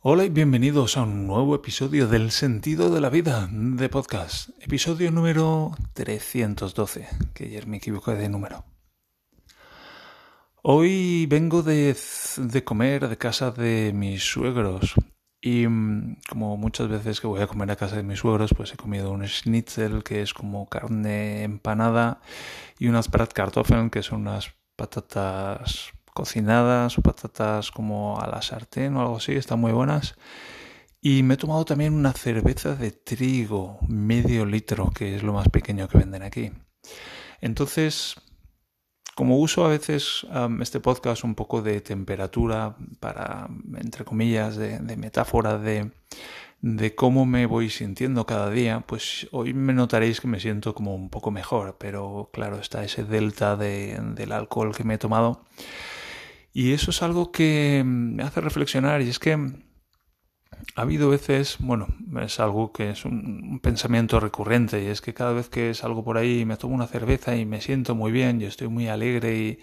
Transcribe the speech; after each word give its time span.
Hola 0.00 0.24
y 0.24 0.28
bienvenidos 0.28 0.96
a 0.96 1.02
un 1.02 1.26
nuevo 1.26 1.56
episodio 1.56 2.06
del 2.06 2.30
Sentido 2.30 2.88
de 2.88 3.00
la 3.00 3.10
Vida 3.10 3.48
de 3.50 3.88
podcast, 3.88 4.50
episodio 4.60 5.10
número 5.10 5.72
312, 5.94 7.08
que 7.34 7.46
ayer 7.46 7.66
me 7.66 7.78
equivoqué 7.78 8.12
de 8.12 8.28
número. 8.28 8.64
Hoy 10.62 11.26
vengo 11.26 11.64
de, 11.64 11.96
de 12.36 12.64
comer 12.64 13.08
de 13.08 13.18
casa 13.18 13.50
de 13.50 13.92
mis 13.92 14.22
suegros 14.22 14.94
y 15.40 15.66
mm, 15.66 16.18
como 16.28 16.56
muchas 16.56 16.86
veces 16.86 17.20
que 17.20 17.26
voy 17.26 17.40
a 17.40 17.48
comer 17.48 17.68
a 17.72 17.76
casa 17.76 17.96
de 17.96 18.04
mis 18.04 18.20
suegros, 18.20 18.54
pues 18.56 18.72
he 18.72 18.76
comido 18.76 19.10
un 19.10 19.26
schnitzel 19.26 20.04
que 20.04 20.22
es 20.22 20.32
como 20.32 20.68
carne 20.68 21.42
empanada 21.42 22.20
y 22.78 22.86
unas 22.86 23.10
bratkartoffeln 23.10 23.90
que 23.90 24.04
son 24.04 24.20
unas 24.20 24.54
patatas 24.76 25.90
cocinadas 26.18 26.98
o 26.98 27.02
patatas 27.02 27.70
como 27.70 28.18
a 28.18 28.26
la 28.26 28.42
sartén 28.42 28.96
o 28.96 29.00
algo 29.00 29.16
así, 29.18 29.32
están 29.38 29.60
muy 29.60 29.70
buenas. 29.70 30.16
Y 31.00 31.22
me 31.22 31.34
he 31.34 31.36
tomado 31.36 31.64
también 31.64 31.94
una 31.94 32.12
cerveza 32.12 32.74
de 32.74 32.90
trigo, 32.90 33.78
medio 33.86 34.44
litro, 34.44 34.90
que 34.90 35.14
es 35.14 35.22
lo 35.22 35.32
más 35.32 35.48
pequeño 35.48 35.86
que 35.86 35.98
venden 35.98 36.24
aquí. 36.24 36.50
Entonces, 37.40 38.16
como 39.14 39.38
uso 39.38 39.64
a 39.64 39.68
veces 39.68 40.26
este 40.60 40.80
podcast 40.80 41.22
un 41.22 41.36
poco 41.36 41.62
de 41.62 41.80
temperatura 41.80 42.74
para, 42.98 43.48
entre 43.76 44.04
comillas, 44.04 44.56
de, 44.56 44.96
metáfora 44.96 45.56
de, 45.56 45.92
de 46.62 46.96
cómo 46.96 47.26
me 47.26 47.46
voy 47.46 47.70
sintiendo 47.70 48.26
cada 48.26 48.50
día, 48.50 48.80
pues 48.80 49.28
hoy 49.30 49.54
me 49.54 49.72
notaréis 49.72 50.20
que 50.20 50.26
me 50.26 50.40
siento 50.40 50.74
como 50.74 50.96
un 50.96 51.10
poco 51.10 51.30
mejor, 51.30 51.76
pero 51.78 52.30
claro, 52.32 52.58
está 52.58 52.82
ese 52.82 53.04
delta 53.04 53.54
de, 53.54 54.00
del 54.16 54.32
alcohol 54.32 54.74
que 54.74 54.82
me 54.82 54.94
he 54.94 54.98
tomado 54.98 55.44
y 56.58 56.72
eso 56.72 56.90
es 56.90 57.04
algo 57.04 57.30
que 57.30 57.84
me 57.86 58.24
hace 58.24 58.40
reflexionar 58.40 59.00
y 59.00 59.08
es 59.08 59.20
que 59.20 59.32
ha 60.74 60.82
habido 60.82 61.08
veces, 61.08 61.54
bueno, 61.60 61.86
es 62.20 62.40
algo 62.40 62.72
que 62.72 62.90
es 62.90 63.04
un, 63.04 63.60
pensamiento 63.62 64.18
recurrente 64.18 64.82
y 64.82 64.86
es 64.86 65.00
que 65.00 65.14
cada 65.14 65.32
vez 65.32 65.48
que 65.48 65.72
salgo 65.74 66.02
por 66.02 66.18
ahí 66.18 66.44
me 66.44 66.56
tomo 66.56 66.74
una 66.74 66.88
cerveza 66.88 67.36
y 67.36 67.46
me 67.46 67.60
siento 67.60 67.94
muy 67.94 68.10
bien 68.10 68.40
y 68.40 68.46
estoy 68.46 68.66
muy 68.66 68.88
alegre 68.88 69.38
y, 69.38 69.60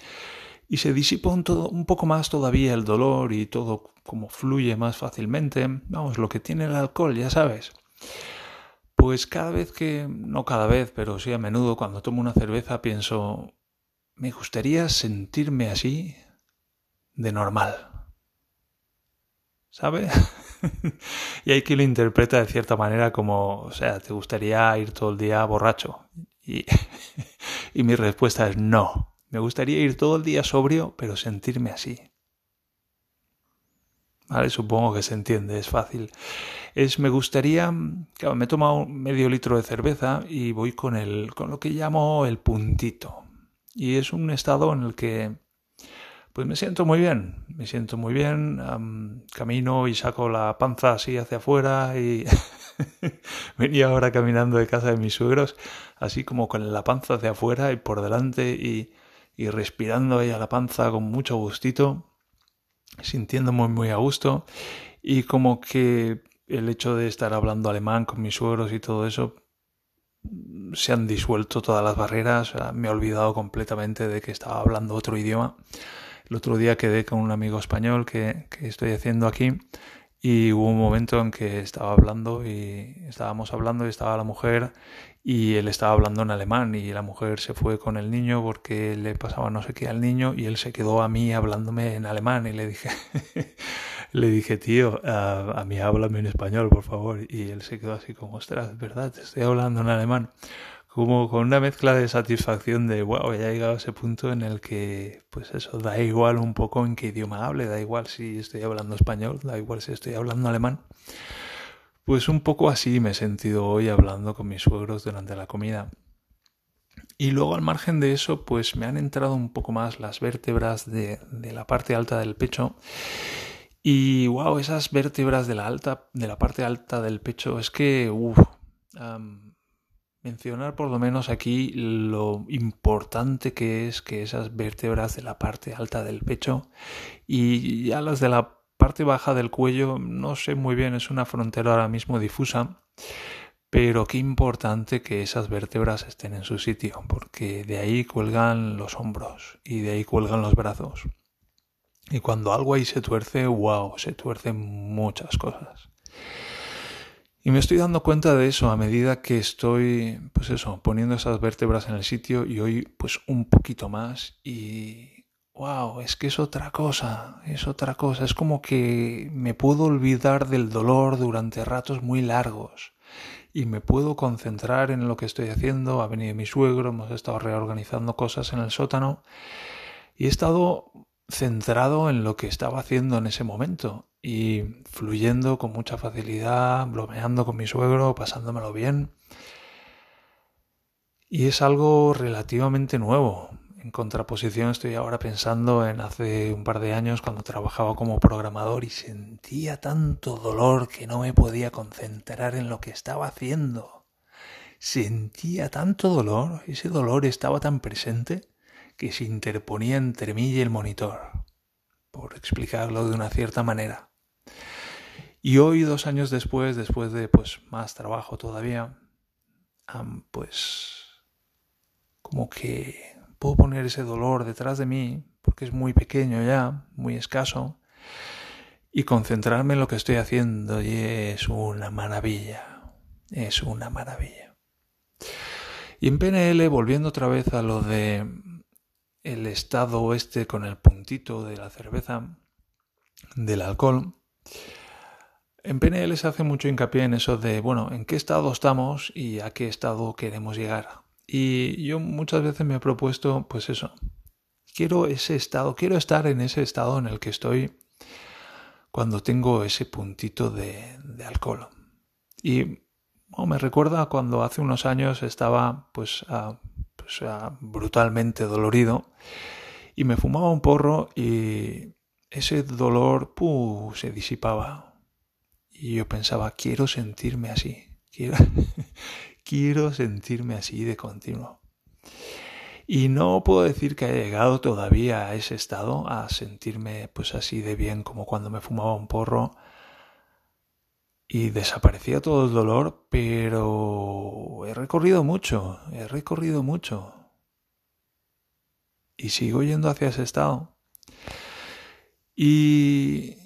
y 0.70 0.78
se 0.78 0.94
disipa 0.94 1.32
un, 1.32 1.44
todo, 1.44 1.68
un 1.68 1.86
poco 1.86 2.06
más 2.06 2.30
todavía 2.30 2.74
el 2.74 2.86
dolor 2.86 3.34
y 3.34 3.46
todo 3.46 3.92
como 4.04 4.30
fluye 4.30 4.78
más 4.78 4.96
fácilmente, 4.96 5.68
vamos, 5.90 6.18
lo 6.18 6.30
que 6.30 6.40
tiene 6.40 6.64
el 6.64 6.76
alcohol, 6.76 7.14
ya 7.14 7.30
sabes. 7.30 7.74
Pues 8.96 9.28
cada 9.28 9.52
vez 9.52 9.74
que, 9.74 10.08
no 10.10 10.46
cada 10.46 10.66
vez, 10.68 10.94
pero 10.96 11.20
sí 11.20 11.34
a 11.34 11.38
menudo 11.38 11.76
cuando 11.76 12.02
tomo 12.02 12.22
una 12.22 12.32
cerveza 12.32 12.82
pienso, 12.82 13.52
me 14.16 14.32
gustaría 14.32 14.88
sentirme 14.88 15.70
así 15.70 16.16
de 17.16 17.32
normal. 17.32 17.90
¿Sabe? 19.70 20.10
y 21.46 21.52
hay 21.52 21.62
quien 21.62 21.78
lo 21.78 21.84
interpreta 21.84 22.40
de 22.40 22.46
cierta 22.46 22.78
manera 22.78 23.12
como, 23.12 23.62
o 23.62 23.72
sea, 23.72 24.00
¿te 24.00 24.14
gustaría 24.14 24.78
ir 24.78 24.92
todo 24.92 25.12
el 25.12 25.18
día 25.18 25.44
borracho? 25.46 26.10
Y, 26.42 26.66
y 27.74 27.84
mi 27.84 27.96
respuesta 27.96 28.48
es 28.48 28.58
no. 28.58 29.18
Me 29.30 29.40
gustaría 29.40 29.80
ir 29.80 29.98
todo 29.98 30.16
el 30.16 30.24
día 30.24 30.44
sobrio, 30.44 30.96
pero 30.98 31.18
sentirme 31.18 31.72
así. 31.72 32.00
¿Vale? 34.28 34.50
Supongo 34.50 34.94
que 34.94 35.04
se 35.04 35.14
entiende, 35.14 35.60
es 35.60 35.70
fácil. 35.70 36.10
Es, 36.74 37.00
me 37.00 37.10
gustaría, 37.10 37.72
claro, 38.14 38.36
me 38.36 38.46
he 38.46 38.48
tomado 38.48 38.86
medio 38.86 39.30
litro 39.30 39.58
de 39.58 39.64
cerveza 39.64 40.24
y 40.28 40.52
voy 40.52 40.74
con 40.74 40.96
el, 40.96 41.34
con 41.36 41.50
lo 41.50 41.60
que 41.60 41.70
llamo 41.70 42.26
el 42.26 42.40
puntito. 42.40 43.24
Y 43.74 43.96
es 43.98 44.14
un 44.14 44.32
estado 44.32 44.74
en 44.74 44.84
el 44.84 44.96
que 44.96 45.36
pues 46.36 46.46
me 46.46 46.58
siento 46.58 46.86
muy 46.86 47.00
bien, 47.00 47.46
me 47.48 47.66
siento 47.66 47.96
muy 47.96 48.14
bien, 48.14 48.62
camino 49.34 49.88
y 49.88 49.96
saco 49.96 50.28
la 50.28 50.58
panza 50.58 50.92
así 50.92 51.18
hacia 51.18 51.38
afuera 51.38 51.98
y 51.98 52.26
venía 53.58 53.88
ahora 53.88 54.12
caminando 54.12 54.58
de 54.58 54.68
casa 54.68 54.92
de 54.92 54.98
mis 54.98 55.14
suegros, 55.14 55.56
así 55.96 56.26
como 56.26 56.50
con 56.50 56.74
la 56.74 56.84
panza 56.84 57.14
hacia 57.14 57.32
afuera 57.32 57.72
y 57.72 57.78
por 57.78 58.02
delante 58.02 58.50
y, 58.50 58.92
y 59.38 59.50
respirando 59.50 60.20
ahí 60.20 60.32
a 60.32 60.38
la 60.38 60.50
panza 60.50 60.92
con 60.92 61.04
mucho 61.04 61.38
gustito, 61.38 62.04
sintiéndome 63.02 63.70
muy 63.70 63.88
a 63.92 63.96
gusto. 63.96 64.46
Y 65.02 65.24
como 65.24 65.62
que 65.62 66.22
el 66.48 66.68
hecho 66.68 66.98
de 66.98 67.08
estar 67.08 67.34
hablando 67.34 67.70
alemán 67.70 68.04
con 68.04 68.22
mis 68.22 68.36
suegros 68.36 68.74
y 68.74 68.82
todo 68.82 69.08
eso 69.08 69.38
se 70.74 70.92
han 70.92 71.08
disuelto 71.08 71.62
todas 71.62 71.82
las 71.82 71.96
barreras, 71.96 72.54
me 72.74 72.90
he 72.90 72.92
olvidado 72.92 73.34
completamente 73.34 74.10
de 74.10 74.20
que 74.20 74.32
estaba 74.32 74.60
hablando 74.60 74.96
otro 74.96 75.16
idioma 75.16 75.56
el 76.30 76.36
otro 76.36 76.58
día 76.58 76.76
quedé 76.78 77.06
con 77.06 77.20
un 77.20 77.32
amigo 77.32 77.60
español 77.60 78.06
que, 78.06 78.48
estoy 78.62 78.92
haciendo 78.92 79.28
aquí 79.28 79.54
y 80.22 80.52
hubo 80.54 80.70
un 80.70 80.78
momento 80.78 81.20
en 81.20 81.30
que 81.30 81.60
estaba 81.60 81.92
hablando 81.92 82.44
y 82.46 82.96
estábamos 83.08 83.54
hablando 83.54 83.86
y 83.86 83.90
estaba 83.90 84.18
la 84.18 84.24
mujer 84.24 84.74
y 85.24 85.56
él 85.56 85.68
estaba 85.68 85.94
hablando 85.94 86.24
en 86.24 86.32
alemán 86.32 86.74
y 86.74 86.92
la 86.94 87.04
mujer 87.04 87.40
se 87.40 87.54
fue 87.54 87.78
con 87.78 87.98
el 87.98 88.10
niño 88.10 88.42
porque 88.42 88.96
le 88.96 89.14
pasaba 89.16 89.52
no 89.52 89.62
sé 89.62 89.74
qué 89.74 89.88
al 89.88 90.02
niño 90.02 90.34
y 90.36 90.46
él 90.46 90.58
se 90.58 90.72
quedó 90.72 91.04
a 91.04 91.10
mí 91.10 91.32
hablándome 91.34 91.96
en 91.96 92.08
alemán 92.08 92.48
y 92.48 92.54
le 92.54 92.68
dije 92.68 92.90
le 94.12 94.30
dije 94.30 94.58
tío 94.58 95.02
a, 95.06 95.62
a 95.62 95.66
mí 95.66 95.80
háblame 95.80 96.20
en 96.20 96.28
español 96.28 96.70
por 96.70 96.84
favor 96.84 97.20
y 97.30 97.52
él 97.52 97.62
se 97.62 97.80
quedó 97.80 97.94
así 97.94 98.16
como 98.16 98.38
ostras 98.38 98.78
verdad 98.80 99.12
te 99.12 99.22
estoy 99.22 99.44
hablando 99.44 99.82
en 99.82 99.90
alemán 99.90 100.32
como 100.96 101.30
con 101.30 101.42
una 101.42 101.60
mezcla 101.60 101.94
de 101.94 102.08
satisfacción 102.08 102.88
de, 102.88 103.02
wow, 103.02 103.34
ya 103.34 103.50
he 103.50 103.54
llegado 103.56 103.74
a 103.74 103.76
ese 103.76 103.92
punto 103.92 104.32
en 104.32 104.42
el 104.42 104.62
que, 104.62 105.24
pues 105.30 105.54
eso, 105.54 105.78
da 105.78 106.00
igual 106.00 106.38
un 106.38 106.54
poco 106.54 106.86
en 106.86 106.96
qué 106.96 107.08
idioma 107.08 107.46
hable, 107.46 107.66
da 107.66 107.82
igual 107.82 108.08
si 108.08 108.38
estoy 108.38 108.62
hablando 108.62 108.96
español, 108.96 109.42
da 109.44 109.58
igual 109.58 109.82
si 109.82 109.92
estoy 109.92 110.14
hablando 110.14 110.48
alemán. 110.48 110.80
Pues 112.06 112.30
un 112.30 112.40
poco 112.40 112.70
así 112.70 113.02
me 113.02 113.10
he 113.10 113.14
sentido 113.14 113.68
hoy 113.68 113.90
hablando 113.90 114.36
con 114.36 114.48
mis 114.48 114.62
suegros 114.62 115.04
durante 115.04 115.36
la 115.36 115.48
comida. 115.48 115.92
Y 117.18 117.32
luego 117.32 117.56
al 117.56 117.62
margen 117.62 118.00
de 118.00 118.14
eso, 118.14 118.46
pues 118.46 118.78
me 118.78 118.86
han 118.86 118.96
entrado 118.96 119.34
un 119.34 119.52
poco 119.52 119.74
más 119.74 120.00
las 120.00 120.22
vértebras 120.22 120.90
de, 120.90 121.20
de 121.30 121.52
la 121.52 121.68
parte 121.68 121.94
alta 121.94 122.20
del 122.20 122.38
pecho. 122.38 122.78
Y 123.84 124.28
wow, 124.28 124.60
esas 124.60 124.92
vértebras 124.92 125.46
de 125.46 125.56
la 125.56 125.68
alta, 125.68 126.08
de 126.14 126.28
la 126.30 126.38
parte 126.40 126.64
alta 126.64 127.02
del 127.02 127.20
pecho, 127.20 127.60
es 127.60 127.70
que, 127.70 128.10
uff, 128.10 128.40
mencionar 130.26 130.76
por 130.76 130.90
lo 130.90 130.98
menos 130.98 131.30
aquí 131.30 131.70
lo 131.76 132.46
importante 132.50 133.54
que 133.54 133.88
es 133.88 134.02
que 134.02 134.24
esas 134.24 134.56
vértebras 134.56 135.16
de 135.16 135.22
la 135.22 135.38
parte 135.38 135.76
alta 135.76 136.04
del 136.04 136.22
pecho 136.22 136.68
y 137.28 137.86
ya 137.86 138.02
las 138.02 138.20
de 138.20 138.30
la 138.30 138.58
parte 138.78 139.04
baja 139.04 139.36
del 139.36 139.52
cuello, 139.52 140.00
no 140.00 140.36
sé 140.36 140.56
muy 140.56 140.74
bien, 140.74 140.96
es 140.96 141.12
una 141.12 141.26
frontera 141.26 141.72
ahora 141.72 141.88
mismo 141.88 142.20
difusa, 142.20 142.82
pero 143.70 144.08
qué 144.08 144.18
importante 144.18 145.04
que 145.04 145.22
esas 145.22 145.48
vértebras 145.48 146.08
estén 146.08 146.34
en 146.34 146.44
su 146.44 146.58
sitio, 146.58 147.04
porque 147.08 147.64
de 147.64 147.78
ahí 147.78 148.04
cuelgan 148.04 148.78
los 148.78 148.96
hombros 148.96 149.60
y 149.64 149.82
de 149.82 149.92
ahí 149.92 150.04
cuelgan 150.04 150.42
los 150.42 150.56
brazos. 150.56 151.04
Y 152.10 152.20
cuando 152.20 152.52
algo 152.52 152.74
ahí 152.74 152.86
se 152.86 153.02
tuerce, 153.02 153.46
wow, 153.46 153.94
se 153.98 154.14
tuercen 154.14 154.58
muchas 154.58 155.38
cosas. 155.38 155.90
Y 157.48 157.52
me 157.52 157.60
estoy 157.60 157.78
dando 157.78 158.02
cuenta 158.02 158.34
de 158.34 158.48
eso 158.48 158.72
a 158.72 158.76
medida 158.76 159.22
que 159.22 159.38
estoy, 159.38 160.20
pues 160.34 160.50
eso, 160.50 160.82
poniendo 160.82 161.14
esas 161.14 161.40
vértebras 161.40 161.88
en 161.88 161.94
el 161.94 162.04
sitio 162.04 162.44
y 162.44 162.60
hoy 162.60 162.82
pues 162.98 163.20
un 163.28 163.46
poquito 163.46 163.88
más 163.88 164.40
y 164.44 165.28
wow, 165.54 166.02
es 166.02 166.16
que 166.16 166.26
es 166.26 166.40
otra 166.40 166.72
cosa, 166.72 167.44
es 167.46 167.68
otra 167.68 167.94
cosa, 167.94 168.26
es 168.26 168.34
como 168.34 168.64
que 168.64 169.30
me 169.32 169.54
puedo 169.54 169.84
olvidar 169.84 170.48
del 170.48 170.72
dolor 170.72 171.20
durante 171.20 171.64
ratos 171.64 172.02
muy 172.02 172.24
largos 172.24 172.94
y 173.54 173.68
me 173.68 173.80
puedo 173.80 174.16
concentrar 174.16 174.90
en 174.90 175.08
lo 175.08 175.16
que 175.16 175.28
estoy 175.28 175.50
haciendo, 175.50 176.02
ha 176.02 176.08
venido 176.08 176.34
mi 176.34 176.48
suegro, 176.48 176.90
hemos 176.90 177.12
estado 177.12 177.38
reorganizando 177.38 178.16
cosas 178.16 178.54
en 178.54 178.60
el 178.60 178.72
sótano 178.72 179.22
y 180.16 180.26
he 180.26 180.30
estado 180.30 180.92
centrado 181.30 182.10
en 182.10 182.24
lo 182.24 182.38
que 182.38 182.48
estaba 182.48 182.80
haciendo 182.80 183.20
en 183.20 183.28
ese 183.28 183.44
momento 183.44 184.08
y 184.26 184.82
fluyendo 184.90 185.60
con 185.60 185.72
mucha 185.72 186.00
facilidad, 186.00 186.88
bromeando 186.88 187.46
con 187.46 187.58
mi 187.58 187.68
suegro, 187.68 188.16
pasándomelo 188.16 188.74
bien. 188.74 189.12
Y 191.30 191.46
es 191.46 191.62
algo 191.62 192.12
relativamente 192.16 192.98
nuevo. 192.98 193.52
En 193.78 193.92
contraposición 193.92 194.72
estoy 194.72 194.96
ahora 194.96 195.20
pensando 195.20 195.88
en 195.88 196.02
hace 196.02 196.54
un 196.54 196.64
par 196.64 196.80
de 196.80 196.96
años 196.96 197.22
cuando 197.22 197.44
trabajaba 197.44 197.94
como 197.94 198.20
programador 198.20 198.84
y 198.84 198.90
sentía 198.90 199.80
tanto 199.80 200.38
dolor 200.38 200.88
que 200.88 201.06
no 201.06 201.20
me 201.20 201.34
podía 201.34 201.70
concentrar 201.70 202.56
en 202.56 202.68
lo 202.68 202.82
que 202.82 202.90
estaba 202.90 203.28
haciendo. 203.28 204.08
Sentía 204.80 205.70
tanto 205.70 206.10
dolor, 206.10 206.64
ese 206.66 206.90
dolor 206.90 207.28
estaba 207.28 207.60
tan 207.60 207.80
presente 207.80 208.50
que 208.98 209.12
se 209.12 209.26
interponía 209.26 209.98
entre 209.98 210.34
mí 210.34 210.50
y 210.50 210.62
el 210.62 210.72
monitor, 210.72 211.46
por 212.10 212.36
explicarlo 212.36 213.08
de 213.08 213.14
una 213.14 213.30
cierta 213.30 213.62
manera. 213.62 214.10
Y 215.48 215.60
hoy, 215.60 215.84
dos 215.84 216.08
años 216.08 216.32
después, 216.32 216.76
después 216.76 217.12
de 217.12 217.28
pues 217.28 217.60
más 217.70 217.94
trabajo 217.94 218.36
todavía, 218.36 218.98
pues 220.32 221.06
como 222.24 222.50
que 222.50 223.16
puedo 223.38 223.56
poner 223.56 223.86
ese 223.86 224.02
dolor 224.02 224.44
detrás 224.44 224.80
de 224.80 224.88
mí, 224.88 225.24
porque 225.44 225.66
es 225.66 225.72
muy 225.72 225.94
pequeño 225.94 226.44
ya, 226.44 226.88
muy 226.96 227.16
escaso, 227.16 227.80
y 228.92 229.04
concentrarme 229.04 229.76
en 229.76 229.82
lo 229.82 229.88
que 229.88 229.98
estoy 229.98 230.16
haciendo 230.16 230.82
y 230.82 230.96
es 230.96 231.48
una 231.48 231.92
maravilla, 231.92 232.96
es 233.30 233.62
una 233.62 233.92
maravilla. 233.92 234.56
Y 236.00 236.08
en 236.08 236.18
PNL, 236.18 236.68
volviendo 236.70 237.10
otra 237.10 237.28
vez 237.28 237.54
a 237.54 237.62
lo 237.62 237.84
de 237.84 238.28
el 239.22 239.46
estado 239.46 240.16
este 240.16 240.48
con 240.48 240.66
el 240.66 240.78
puntito 240.78 241.46
de 241.46 241.56
la 241.56 241.70
cerveza, 241.70 242.36
del 243.36 243.62
alcohol, 243.62 244.16
en 245.66 245.80
PNL 245.80 246.16
se 246.18 246.28
hace 246.28 246.44
mucho 246.44 246.68
hincapié 246.68 247.04
en 247.04 247.14
eso 247.14 247.38
de, 247.38 247.60
bueno, 247.60 247.90
en 247.92 248.06
qué 248.06 248.16
estado 248.16 248.52
estamos 248.52 249.12
y 249.16 249.40
a 249.40 249.52
qué 249.52 249.68
estado 249.68 250.16
queremos 250.16 250.58
llegar. 250.58 251.02
Y 251.28 251.84
yo 251.84 252.00
muchas 252.00 252.44
veces 252.44 252.66
me 252.66 252.76
he 252.76 252.80
propuesto, 252.80 253.48
pues 253.50 253.70
eso, 253.70 253.94
quiero 254.76 255.08
ese 255.08 255.36
estado, 255.36 255.76
quiero 255.76 255.98
estar 255.98 256.28
en 256.28 256.42
ese 256.42 256.62
estado 256.62 257.00
en 257.00 257.08
el 257.08 257.20
que 257.20 257.30
estoy 257.30 257.72
cuando 258.92 259.22
tengo 259.22 259.64
ese 259.64 259.86
puntito 259.86 260.52
de, 260.52 261.00
alcohol. 261.26 261.68
Y 262.44 262.80
me 263.38 263.58
recuerda 263.58 264.06
cuando 264.06 264.44
hace 264.44 264.62
unos 264.62 264.86
años 264.86 265.24
estaba 265.24 265.90
pues, 265.92 266.26
pues 266.96 267.22
brutalmente 267.60 268.44
dolorido 268.46 269.12
y 269.96 270.04
me 270.04 270.18
fumaba 270.18 270.52
un 270.52 270.62
porro 270.62 271.10
y 271.16 271.96
ese 272.30 272.64
dolor 272.64 273.34
se 273.96 274.12
disipaba. 274.12 274.95
Y 275.78 275.96
yo 275.96 276.08
pensaba, 276.08 276.52
quiero 276.52 276.88
sentirme 276.88 277.50
así, 277.50 277.86
quiero, 278.12 278.38
quiero 279.44 279.94
sentirme 279.94 280.56
así 280.56 280.84
de 280.84 280.96
continuo. 280.96 281.60
Y 282.88 283.10
no 283.10 283.44
puedo 283.44 283.64
decir 283.64 283.96
que 283.96 284.06
haya 284.06 284.24
llegado 284.24 284.62
todavía 284.62 285.28
a 285.28 285.36
ese 285.36 285.56
estado, 285.56 286.08
a 286.08 286.30
sentirme 286.30 287.10
pues 287.10 287.36
así 287.36 287.62
de 287.62 287.76
bien 287.76 288.04
como 288.04 288.26
cuando 288.26 288.50
me 288.50 288.62
fumaba 288.62 288.94
un 288.94 289.08
porro 289.08 289.56
y 291.28 291.50
desaparecía 291.50 292.22
todo 292.22 292.46
el 292.46 292.54
dolor, 292.54 293.08
pero 293.10 294.64
he 294.68 294.74
recorrido 294.74 295.24
mucho, 295.24 295.80
he 295.92 296.08
recorrido 296.08 296.62
mucho. 296.64 297.14
Y 299.18 299.30
sigo 299.30 299.64
yendo 299.64 299.90
hacia 299.90 300.10
ese 300.10 300.24
estado. 300.24 300.78
Y, 302.36 303.38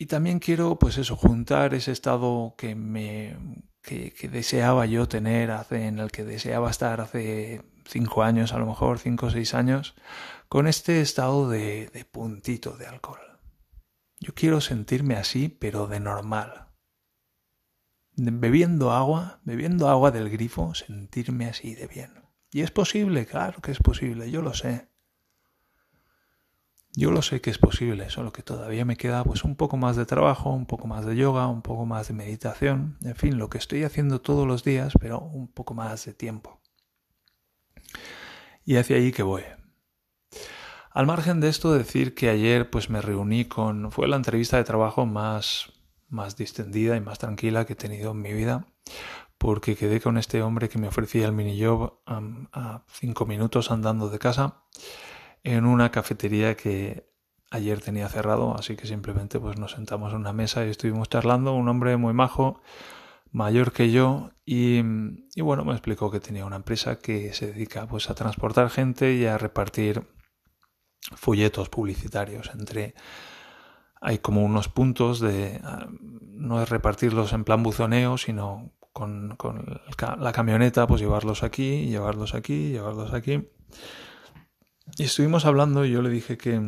y 0.00 0.06
también 0.06 0.38
quiero, 0.38 0.78
pues 0.78 0.96
eso, 0.96 1.14
juntar 1.14 1.74
ese 1.74 1.92
estado 1.92 2.54
que 2.56 2.74
me 2.74 3.36
que, 3.82 4.30
deseaba 4.32 4.86
yo 4.86 5.06
tener, 5.06 5.50
hace, 5.50 5.88
en 5.88 5.98
el 5.98 6.10
que 6.10 6.24
deseaba 6.24 6.70
estar 6.70 7.02
hace 7.02 7.60
cinco 7.84 8.22
años, 8.22 8.54
a 8.54 8.58
lo 8.58 8.64
mejor 8.64 8.98
cinco 8.98 9.26
o 9.26 9.30
seis 9.30 9.52
años, 9.52 9.94
con 10.48 10.66
este 10.66 11.02
estado 11.02 11.50
de, 11.50 11.90
de 11.90 12.06
puntito 12.06 12.78
de 12.78 12.86
alcohol. 12.86 13.20
Yo 14.20 14.32
quiero 14.34 14.62
sentirme 14.62 15.16
así, 15.16 15.50
pero 15.50 15.86
de 15.86 16.00
normal. 16.00 16.68
Bebiendo 18.16 18.92
agua, 18.92 19.42
bebiendo 19.44 19.90
agua 19.90 20.12
del 20.12 20.30
grifo, 20.30 20.74
sentirme 20.74 21.44
así 21.44 21.74
de 21.74 21.86
bien. 21.88 22.24
Y 22.50 22.62
es 22.62 22.70
posible, 22.70 23.26
claro 23.26 23.60
que 23.60 23.72
es 23.72 23.78
posible, 23.80 24.30
yo 24.30 24.40
lo 24.40 24.54
sé. 24.54 24.89
Yo 26.96 27.12
lo 27.12 27.22
sé 27.22 27.40
que 27.40 27.50
es 27.50 27.58
posible, 27.58 28.10
solo 28.10 28.32
que 28.32 28.42
todavía 28.42 28.84
me 28.84 28.96
queda 28.96 29.22
pues 29.22 29.44
un 29.44 29.54
poco 29.54 29.76
más 29.76 29.94
de 29.96 30.06
trabajo, 30.06 30.50
un 30.50 30.66
poco 30.66 30.88
más 30.88 31.06
de 31.06 31.14
yoga, 31.14 31.46
un 31.46 31.62
poco 31.62 31.86
más 31.86 32.08
de 32.08 32.14
meditación, 32.14 32.98
en 33.02 33.14
fin, 33.14 33.38
lo 33.38 33.48
que 33.48 33.58
estoy 33.58 33.84
haciendo 33.84 34.20
todos 34.20 34.46
los 34.46 34.64
días, 34.64 34.94
pero 34.98 35.20
un 35.20 35.46
poco 35.46 35.74
más 35.74 36.04
de 36.04 36.14
tiempo. 36.14 36.60
Y 38.64 38.76
hacia 38.76 38.96
ahí 38.96 39.12
que 39.12 39.22
voy. 39.22 39.42
Al 40.90 41.06
margen 41.06 41.40
de 41.40 41.48
esto, 41.48 41.72
decir 41.72 42.14
que 42.14 42.28
ayer 42.28 42.68
pues 42.70 42.90
me 42.90 43.00
reuní 43.00 43.44
con 43.44 43.92
fue 43.92 44.08
la 44.08 44.16
entrevista 44.16 44.56
de 44.56 44.64
trabajo 44.64 45.06
más 45.06 45.72
más 46.08 46.36
distendida 46.36 46.96
y 46.96 47.00
más 47.00 47.20
tranquila 47.20 47.64
que 47.64 47.74
he 47.74 47.76
tenido 47.76 48.10
en 48.10 48.20
mi 48.20 48.32
vida, 48.32 48.66
porque 49.38 49.76
quedé 49.76 50.00
con 50.00 50.18
este 50.18 50.42
hombre 50.42 50.68
que 50.68 50.78
me 50.78 50.88
ofrecía 50.88 51.24
el 51.24 51.32
mini 51.32 51.62
job 51.62 52.00
a 52.06 52.84
cinco 52.88 53.26
minutos 53.26 53.70
andando 53.70 54.10
de 54.10 54.18
casa 54.18 54.64
en 55.42 55.64
una 55.64 55.90
cafetería 55.90 56.56
que 56.56 57.10
ayer 57.50 57.80
tenía 57.80 58.08
cerrado, 58.08 58.54
así 58.56 58.76
que 58.76 58.86
simplemente 58.86 59.40
pues 59.40 59.58
nos 59.58 59.72
sentamos 59.72 60.12
en 60.12 60.20
una 60.20 60.32
mesa 60.32 60.64
y 60.64 60.70
estuvimos 60.70 61.08
charlando, 61.08 61.54
un 61.54 61.68
hombre 61.68 61.96
muy 61.96 62.12
majo, 62.12 62.60
mayor 63.32 63.72
que 63.72 63.90
yo, 63.90 64.30
y, 64.44 64.82
bueno, 65.40 65.64
me 65.64 65.72
explicó 65.72 66.10
que 66.10 66.18
tenía 66.18 66.44
una 66.44 66.56
empresa 66.56 66.98
que 66.98 67.32
se 67.32 67.46
dedica 67.46 67.86
pues 67.86 68.10
a 68.10 68.14
transportar 68.14 68.68
gente 68.70 69.14
y 69.14 69.26
a 69.26 69.38
repartir 69.38 70.02
folletos 71.14 71.68
publicitarios 71.68 72.50
entre 72.52 72.94
hay 74.00 74.18
como 74.18 74.44
unos 74.44 74.68
puntos 74.68 75.20
de 75.20 75.60
no 75.90 76.62
es 76.62 76.68
repartirlos 76.68 77.32
en 77.32 77.44
plan 77.44 77.62
buzoneo, 77.62 78.18
sino 78.18 78.72
con, 78.92 79.36
con 79.36 79.80
la 80.18 80.32
camioneta, 80.32 80.86
pues 80.86 81.00
llevarlos 81.00 81.42
aquí, 81.42 81.86
llevarlos 81.86 82.34
aquí, 82.34 82.70
llevarlos 82.70 83.12
aquí. 83.12 83.48
Y 85.00 85.04
estuvimos 85.04 85.46
hablando 85.46 85.86
y 85.86 85.92
yo 85.92 86.02
le 86.02 86.10
dije 86.10 86.36
que, 86.36 86.60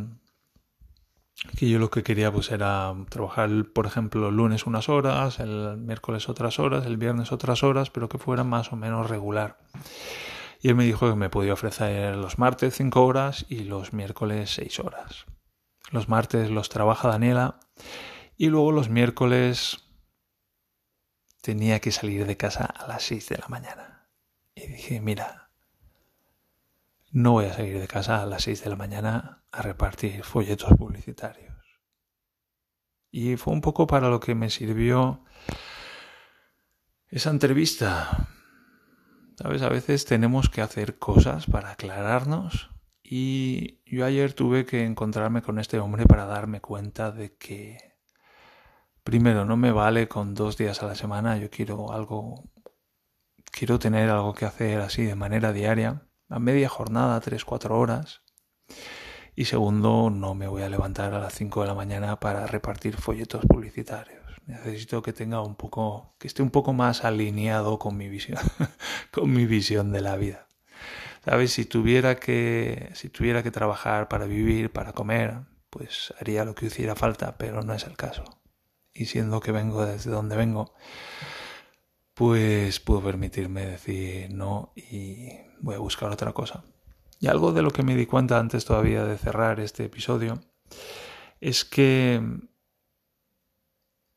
que 1.55 1.69
yo 1.69 1.79
lo 1.79 1.91
que 1.91 2.03
quería 2.03 2.33
pues 2.33 2.51
era 2.51 2.91
trabajar, 3.11 3.51
por 3.75 3.85
ejemplo, 3.85 4.31
el 4.31 4.37
lunes 4.37 4.65
unas 4.65 4.89
horas, 4.89 5.39
el 5.39 5.77
miércoles 5.77 6.31
otras 6.31 6.59
horas, 6.59 6.87
el 6.87 6.97
viernes 6.97 7.31
otras 7.31 7.63
horas, 7.63 7.91
pero 7.91 8.09
que 8.09 8.17
fuera 8.17 8.43
más 8.43 8.73
o 8.73 8.77
menos 8.77 9.11
regular. 9.11 9.59
Y 10.63 10.69
él 10.69 10.77
me 10.77 10.85
dijo 10.85 11.11
que 11.11 11.15
me 11.15 11.29
podía 11.29 11.53
ofrecer 11.53 12.17
los 12.17 12.39
martes 12.39 12.75
cinco 12.75 13.05
horas 13.05 13.45
y 13.51 13.65
los 13.65 13.93
miércoles 13.93 14.55
seis 14.55 14.81
horas. 14.81 15.27
Los 15.91 16.09
martes 16.09 16.51
los 16.51 16.71
trabaja 16.71 17.09
Daniela 17.09 17.61
y 18.39 18.47
luego 18.47 18.73
los 18.73 18.89
miércoles 18.89 19.91
tenía 21.43 21.81
que 21.81 21.93
salir 21.93 22.27
de 22.27 22.39
casa 22.39 22.65
a 22.65 22.89
las 22.89 23.03
seis 23.03 23.29
de 23.29 23.37
la 23.37 23.49
mañana. 23.49 24.09
Y 24.55 24.69
dije, 24.69 25.03
mira, 25.03 25.52
no 27.13 27.33
voy 27.33 27.45
a 27.45 27.53
salir 27.53 27.79
de 27.79 27.87
casa 27.87 28.23
a 28.23 28.27
las 28.27 28.45
6 28.45 28.65
de 28.65 28.71
la 28.71 28.77
mañana 28.77 29.45
a 29.53 29.63
repartir 29.63 30.25
folletos 30.25 30.73
publicitarios. 30.79 31.55
Y 33.11 33.37
fue 33.37 33.53
un 33.53 33.61
poco 33.61 33.87
para 33.87 34.09
lo 34.09 34.19
que 34.19 34.35
me 34.35 34.49
sirvió 34.49 35.23
esa 37.09 37.29
entrevista. 37.29 38.29
¿Sabes? 39.37 39.61
A 39.61 39.69
veces 39.69 40.07
tenemos 40.07 40.49
que 40.49 40.63
hacer 40.63 40.99
cosas 40.99 41.47
para 41.47 41.73
aclararnos 41.73 42.71
y 43.03 43.83
yo 43.85 44.07
ayer 44.07 44.33
tuve 44.33 44.65
que 44.65 44.85
encontrarme 44.85 45.43
con 45.43 45.59
este 45.59 45.79
hombre 45.79 46.07
para 46.07 46.25
darme 46.25 46.63
cuenta 46.63 47.13
de 47.13 47.37
que 47.37 47.77
primero 49.05 49.45
no 49.45 49.59
me 49.59 49.73
vale 49.73 50.09
con 50.09 50.35
dos 50.35 50.57
días 50.57 50.83
a 50.83 50.87
la 50.87 50.95
semana, 50.95 51.37
yo 51.37 51.51
quiero 51.51 51.93
algo, 51.93 52.51
quiero 53.51 53.79
tener 53.79 54.09
algo 54.09 54.33
que 54.33 54.47
hacer 54.47 54.81
así 54.81 55.03
de 55.03 55.15
manera 55.15 55.53
diaria 55.53 56.07
a 56.33 56.39
media 56.39 56.69
jornada, 56.69 57.21
3-4 57.21 57.71
horas. 57.71 58.23
Y 59.35 59.45
segundo, 59.45 60.11
no 60.11 60.35
me 60.35 60.49
voy 60.49 60.63
a 60.63 60.69
levantar 60.69 61.15
a 61.15 61.19
las 61.19 61.35
5 61.35 61.63
de 61.63 61.67
la 61.67 61.75
mañana 61.75 62.19
para 62.19 62.47
repartir 62.47 62.97
folletos 62.97 63.45
publicitarios. 63.47 64.23
Necesito 64.47 65.03
que 65.03 65.13
tenga 65.13 65.41
un 65.41 65.55
poco, 65.55 66.17
que 66.19 66.27
esté 66.27 66.43
un 66.43 66.51
poco 66.51 66.73
más 66.73 67.05
alineado 67.05 67.79
con 67.79 67.97
mi 67.97 68.09
visión, 68.09 68.39
con 69.13 69.33
mi 69.33 69.47
visión 69.47 69.93
de 69.93 70.01
la 70.01 70.17
vida. 70.17 70.49
Sabes, 71.25 71.53
si 71.53 71.65
tuviera 71.65 72.17
que, 72.17 72.91
si 72.95 73.09
tuviera 73.09 73.43
que 73.43 73.51
trabajar 73.51 74.09
para 74.09 74.27
vivir, 74.27 74.73
para 74.73 74.93
comer, 74.93 75.43
pues 75.71 76.13
haría 76.19 76.45
lo 76.45 76.55
que 76.55 76.67
hiciera 76.67 76.97
falta, 76.97 77.37
pero 77.39 77.63
no 77.63 77.75
es 77.75 77.85
el 77.85 77.97
caso. 77.97 78.25
Y 78.93 79.07
siendo 79.07 79.41
que 79.41 79.53
vengo 79.53 79.87
desde 79.87 80.11
donde 80.11 80.37
vengo, 80.37 80.75
pues 82.15 82.81
puedo 82.81 83.03
permitirme 83.03 83.67
decir 83.67 84.33
no 84.33 84.73
y 84.77 85.29
voy 85.61 85.75
a 85.75 85.79
buscar 85.79 86.11
otra 86.11 86.33
cosa. 86.33 86.65
Y 87.21 87.29
algo 87.29 87.53
de 87.53 87.63
lo 87.63 87.71
que 87.71 87.83
me 87.83 87.97
di 87.97 88.07
cuenta 88.07 88.39
antes 88.39 88.65
todavía 88.65 89.05
de 89.05 89.17
cerrar 89.17 89.61
este 89.61 89.85
episodio 89.85 90.41
es 91.41 91.65
que 91.65 92.21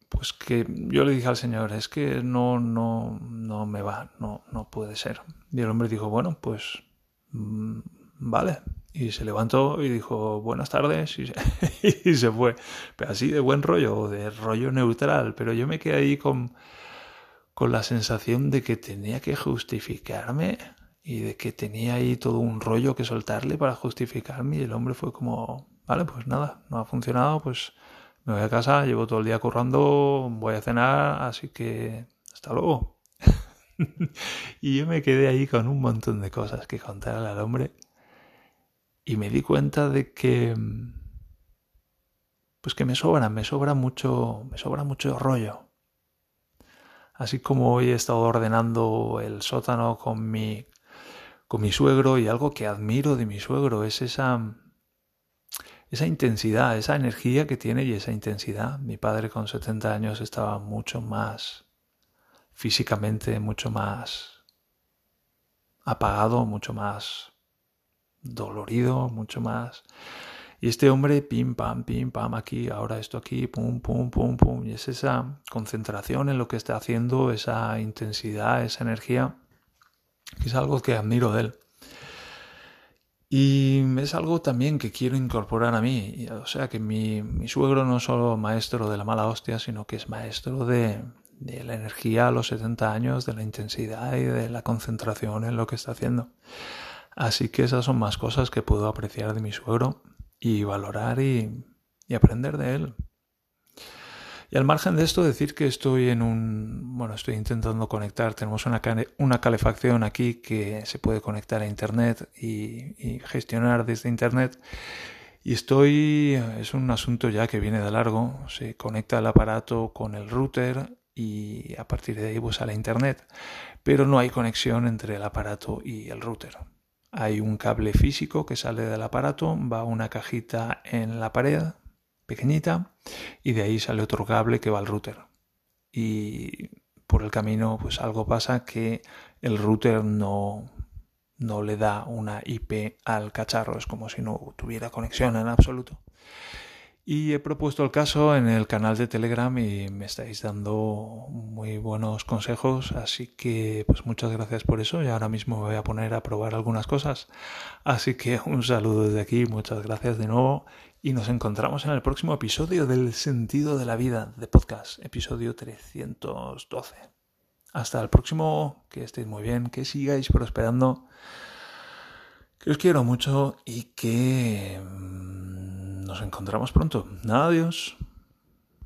pues 0.10 0.34
que 0.34 0.66
yo 0.68 1.04
le 1.04 1.12
dije 1.12 1.28
al 1.28 1.38
Señor, 1.38 1.74
es 1.74 1.90
que 1.90 2.24
no, 2.24 2.60
no, 2.60 3.20
no 3.20 3.66
me 3.66 3.82
va, 3.82 4.12
no, 4.20 4.46
no 4.52 4.70
puede 4.70 4.96
ser. 4.96 5.22
Y 5.52 5.60
el 5.62 5.70
hombre 5.70 5.90
dijo, 5.90 6.10
bueno, 6.10 6.38
pues 6.40 6.84
mm, 7.32 7.80
vale. 8.20 8.60
Y 8.94 9.12
se 9.12 9.26
levantó 9.26 9.84
y 9.84 9.90
dijo, 9.90 10.42
buenas 10.42 10.70
tardes, 10.70 11.20
y 11.20 12.16
se, 12.16 12.32
fue. 12.32 12.56
Pero 12.96 13.12
así 13.12 13.30
de 13.30 13.42
buen 13.42 13.62
rollo, 13.62 14.08
de 14.08 14.30
rollo 14.30 14.72
neutral. 14.72 15.36
Pero 15.36 15.52
yo 15.52 15.68
me 15.68 15.80
quedé 15.80 15.96
ahí 15.96 16.18
con, 16.18 16.54
con 17.56 17.72
la 17.72 17.84
sensación 17.84 18.52
de 18.52 18.62
que 18.62 18.78
tenía 18.78 19.22
que 19.22 19.36
justificarme 19.36 20.58
y 21.02 21.22
de 21.22 21.38
que 21.38 21.54
tenía 21.54 21.96
ahí 21.96 22.18
todo 22.18 22.40
un 22.40 22.60
rollo 22.62 22.96
que 22.96 23.06
soltarle 23.06 23.58
para 23.58 23.76
justificarme 23.76 24.58
y 24.58 24.64
el 24.64 24.74
hombre 24.74 24.94
fue 24.94 25.14
como, 25.14 25.68
vale, 25.88 26.06
pues 26.06 26.28
nada, 26.28 26.66
no 26.70 26.80
ha 26.80 26.86
funcionado, 26.86 27.40
pues 27.42 27.74
me 28.26 28.34
voy 28.34 28.44
a 28.44 28.50
casa, 28.50 28.86
llevo 28.86 29.08
todo 29.08 29.20
el 29.20 29.26
día 29.26 29.40
currando, 29.40 30.30
voy 30.32 30.56
a 30.56 30.62
cenar, 30.62 31.24
así 31.24 31.48
que 31.50 32.06
hasta 32.34 32.54
luego. 32.54 33.00
y 34.62 34.78
yo 34.78 34.86
me 34.86 35.02
quedé 35.02 35.30
ahí 35.30 35.48
con 35.48 35.68
un 35.70 35.80
montón 35.80 36.22
de 36.22 36.32
cosas 36.32 36.68
que 36.68 36.80
contarle 36.80 37.30
al 37.30 37.40
hombre 37.40 37.72
y 39.06 39.16
me 39.16 39.30
di 39.30 39.42
cuenta 39.42 39.90
de 39.90 40.12
que 40.12 40.56
pues 42.60 42.76
que 42.76 42.84
me 42.84 42.96
sobra, 42.96 43.30
me 43.30 43.46
sobra 43.46 43.76
mucho, 43.76 44.44
me 44.52 44.58
sobra 44.58 44.84
mucho 44.84 45.18
rollo. 45.20 45.65
Así 47.16 47.40
como 47.40 47.74
hoy 47.74 47.90
he 47.90 47.94
estado 47.96 48.20
ordenando 48.20 49.22
el 49.24 49.42
sótano 49.42 49.98
con 49.98 50.30
mi 50.30 50.68
con 51.48 51.62
mi 51.62 51.72
suegro 51.72 52.18
y 52.18 52.28
algo 52.28 52.52
que 52.52 52.68
admiro 52.68 53.16
de 53.16 53.26
mi 53.26 53.40
suegro 53.40 53.84
es 53.84 54.02
esa 54.02 54.56
esa 55.90 56.06
intensidad, 56.08 56.78
esa 56.78 56.96
energía 56.96 57.48
que 57.48 57.58
tiene 57.58 57.84
y 57.84 57.94
esa 57.94 58.12
intensidad. 58.12 58.80
Mi 58.80 58.98
padre 58.98 59.30
con 59.30 59.48
70 59.48 59.94
años 59.94 60.20
estaba 60.20 60.60
mucho 60.60 61.02
más 61.02 61.66
físicamente, 62.52 63.40
mucho 63.40 63.70
más 63.72 64.44
apagado, 65.86 66.46
mucho 66.46 66.74
más 66.74 67.32
dolorido, 68.22 69.08
mucho 69.10 69.40
más 69.40 69.84
y 70.66 70.70
este 70.70 70.90
hombre, 70.90 71.22
pim, 71.22 71.54
pam, 71.54 71.84
pim, 71.84 72.10
pam, 72.10 72.34
aquí, 72.34 72.70
ahora 72.70 72.98
esto 72.98 73.20
aquí, 73.20 73.46
pum, 73.46 73.82
pum, 73.82 74.10
pum, 74.10 74.36
pum. 74.36 74.66
Y 74.66 74.72
es 74.72 74.88
esa 74.88 75.40
concentración 75.52 76.28
en 76.28 76.40
lo 76.40 76.48
que 76.48 76.56
está 76.56 76.76
haciendo, 76.76 77.32
esa 77.32 77.80
intensidad, 77.80 78.64
esa 78.64 78.84
energía, 78.84 79.36
que 80.42 80.48
es 80.48 80.56
algo 80.56 80.82
que 80.82 80.96
admiro 80.96 81.32
de 81.34 81.42
él. 81.42 81.60
Y 83.30 83.84
es 84.00 84.16
algo 84.16 84.42
también 84.42 84.80
que 84.80 84.92
quiero 84.92 85.16
incorporar 85.16 85.76
a 85.76 85.82
mí. 85.82 86.26
O 86.32 86.48
sea, 86.48 86.68
que 86.68 86.80
mi, 86.80 87.22
suegro 87.48 87.86
no 87.86 87.98
es 87.98 88.04
solo 88.04 88.36
maestro 88.36 88.90
de 88.90 88.98
la 88.98 89.04
mala 89.04 89.28
hostia, 89.28 89.60
sino 89.60 89.86
que 89.86 89.98
es 89.98 90.10
maestro 90.10 90.66
de, 90.66 91.00
de 91.40 91.64
la 91.64 91.76
energía 91.76 92.30
a 92.30 92.32
los 92.32 92.48
70 92.48 92.92
años, 92.92 93.28
de 93.28 93.34
la 93.34 93.44
intensidad 93.44 94.16
y 94.16 94.24
de 94.24 94.50
la 94.50 94.64
concentración 94.64 95.44
en 95.44 95.58
lo 95.58 95.68
que 95.68 95.76
está 95.76 95.92
haciendo. 95.92 96.30
Así 97.16 97.50
que 97.50 97.64
esas 97.64 97.86
son 97.86 98.00
más 98.00 98.18
cosas 98.18 98.50
que 98.50 98.64
puedo 98.64 98.88
apreciar 98.88 99.36
de 99.36 99.42
mi 99.42 99.52
suegro 99.52 100.02
y 100.46 100.64
valorar 100.64 101.20
y, 101.20 101.66
aprender 102.16 102.60
de 102.60 102.76
él. 102.76 102.94
Y 104.52 104.58
al 104.58 104.64
margen 104.64 104.96
de 104.96 105.04
esto, 105.04 105.24
decir 105.24 105.56
que 105.56 105.66
estoy 105.66 106.10
en 106.10 106.22
un. 106.22 106.98
Bueno, 107.00 107.16
estoy 107.16 107.34
intentando 107.34 107.90
conectar. 107.90 108.36
Tenemos 108.36 108.68
una, 108.68 108.80
una 109.18 109.42
calefacción 109.42 110.04
aquí 110.04 110.36
que 110.36 110.86
se 110.86 111.00
puede 111.00 111.20
conectar 111.20 111.64
a 111.64 111.68
Internet 111.68 112.30
y, 112.40 113.20
gestionar 113.26 113.88
desde 113.88 114.08
Internet. 114.08 114.60
Y 115.42 115.54
estoy. 115.54 116.40
Es 116.60 116.76
un 116.76 116.92
asunto 116.92 117.30
ya 117.30 117.48
que 117.48 117.60
viene 117.60 117.80
de 117.80 117.90
largo. 117.90 118.40
Se 118.48 118.78
conecta 118.78 119.18
el 119.18 119.26
aparato 119.26 119.94
con 119.94 120.14
el 120.14 120.30
router 120.30 120.96
y 121.16 121.74
a 121.80 121.88
partir 121.88 122.18
de 122.22 122.28
ahí 122.28 122.40
pues 122.40 122.62
a 122.62 122.68
la 122.68 122.74
Internet. 122.76 123.26
Pero 123.82 124.06
no 124.06 124.20
hay 124.20 124.30
conexión 124.30 124.86
entre 124.86 125.16
el 125.16 125.24
aparato 125.24 125.82
y 125.84 126.10
el 126.12 126.22
router. 126.22 126.56
Hay 127.18 127.40
un 127.40 127.56
cable 127.56 127.94
físico 127.94 128.46
que 128.46 128.58
sale 128.58 128.84
del 128.84 129.02
aparato, 129.02 129.58
va 129.58 129.80
a 129.80 129.84
una 129.84 130.10
cajita 130.10 130.82
en 130.84 131.22
la 131.22 131.32
pared 131.32 131.64
pequeñita 132.26 132.92
y 133.42 133.54
de 133.54 133.62
ahí 133.62 133.80
sale 133.80 134.02
otro 134.02 134.26
cable 134.26 134.60
que 134.60 134.70
va 134.70 134.80
al 134.80 134.86
router. 134.86 135.18
Y 135.94 136.82
por 137.08 137.24
el 137.24 137.32
camino 137.32 137.78
pues 137.82 138.02
algo 138.02 138.28
pasa 138.28 138.66
que 138.66 139.02
el 139.42 139.58
router 139.58 140.04
no, 140.04 140.70
no 141.38 141.64
le 141.64 141.78
da 141.78 142.04
una 142.04 142.42
IP 142.44 142.98
al 143.06 143.32
cacharro, 143.32 143.78
es 143.78 143.86
como 143.86 144.10
si 144.10 144.22
no 144.22 144.54
tuviera 144.58 144.90
conexión 144.90 145.38
en 145.38 145.48
absoluto. 145.48 146.02
Y 147.08 147.34
he 147.34 147.40
propuesto 147.40 147.84
el 147.84 147.92
caso 147.92 148.36
en 148.36 148.48
el 148.48 148.66
canal 148.66 148.98
de 148.98 149.08
Telegram 149.08 149.56
y 149.60 149.90
me 149.90 150.06
estáis 150.06 150.42
dando 150.42 151.28
muy 151.30 151.78
buenos 151.78 152.26
consejos, 152.26 152.94
así 152.94 153.28
que 153.28 153.84
pues 153.86 154.08
muchas 154.08 154.32
gracias 154.32 154.64
por 154.64 154.82
eso 154.82 155.04
y 155.04 155.08
ahora 155.08 155.30
mismo 155.30 155.58
me 155.58 155.68
voy 155.68 155.76
a 155.76 155.84
poner 155.84 156.16
a 156.16 156.24
probar 156.24 156.56
algunas 156.56 156.88
cosas. 156.88 157.28
Así 157.84 158.16
que 158.16 158.42
un 158.48 158.64
saludo 158.64 159.04
desde 159.04 159.22
aquí, 159.22 159.46
muchas 159.46 159.84
gracias 159.84 160.18
de 160.18 160.26
nuevo 160.26 160.66
y 161.04 161.14
nos 161.14 161.30
encontramos 161.30 161.86
en 161.86 161.92
el 161.92 162.02
próximo 162.02 162.34
episodio 162.34 162.88
del 162.88 163.14
Sentido 163.14 163.78
de 163.78 163.86
la 163.86 163.98
Vida 163.98 164.34
de 164.38 164.48
podcast, 164.48 164.98
episodio 165.06 165.56
312. 165.56 166.96
Hasta 167.72 168.02
el 168.02 168.10
próximo, 168.10 168.88
que 168.90 169.04
estéis 169.04 169.28
muy 169.28 169.44
bien, 169.44 169.68
que 169.68 169.86
sigáis 169.86 170.30
prosperando, 170.30 171.06
que 172.58 172.72
os 172.72 172.80
quiero 172.80 173.04
mucho 173.04 173.58
y 173.64 173.94
que 173.94 174.82
nos 176.06 176.22
encontramos 176.22 176.72
pronto. 176.72 177.08
Adiós. 177.28 177.98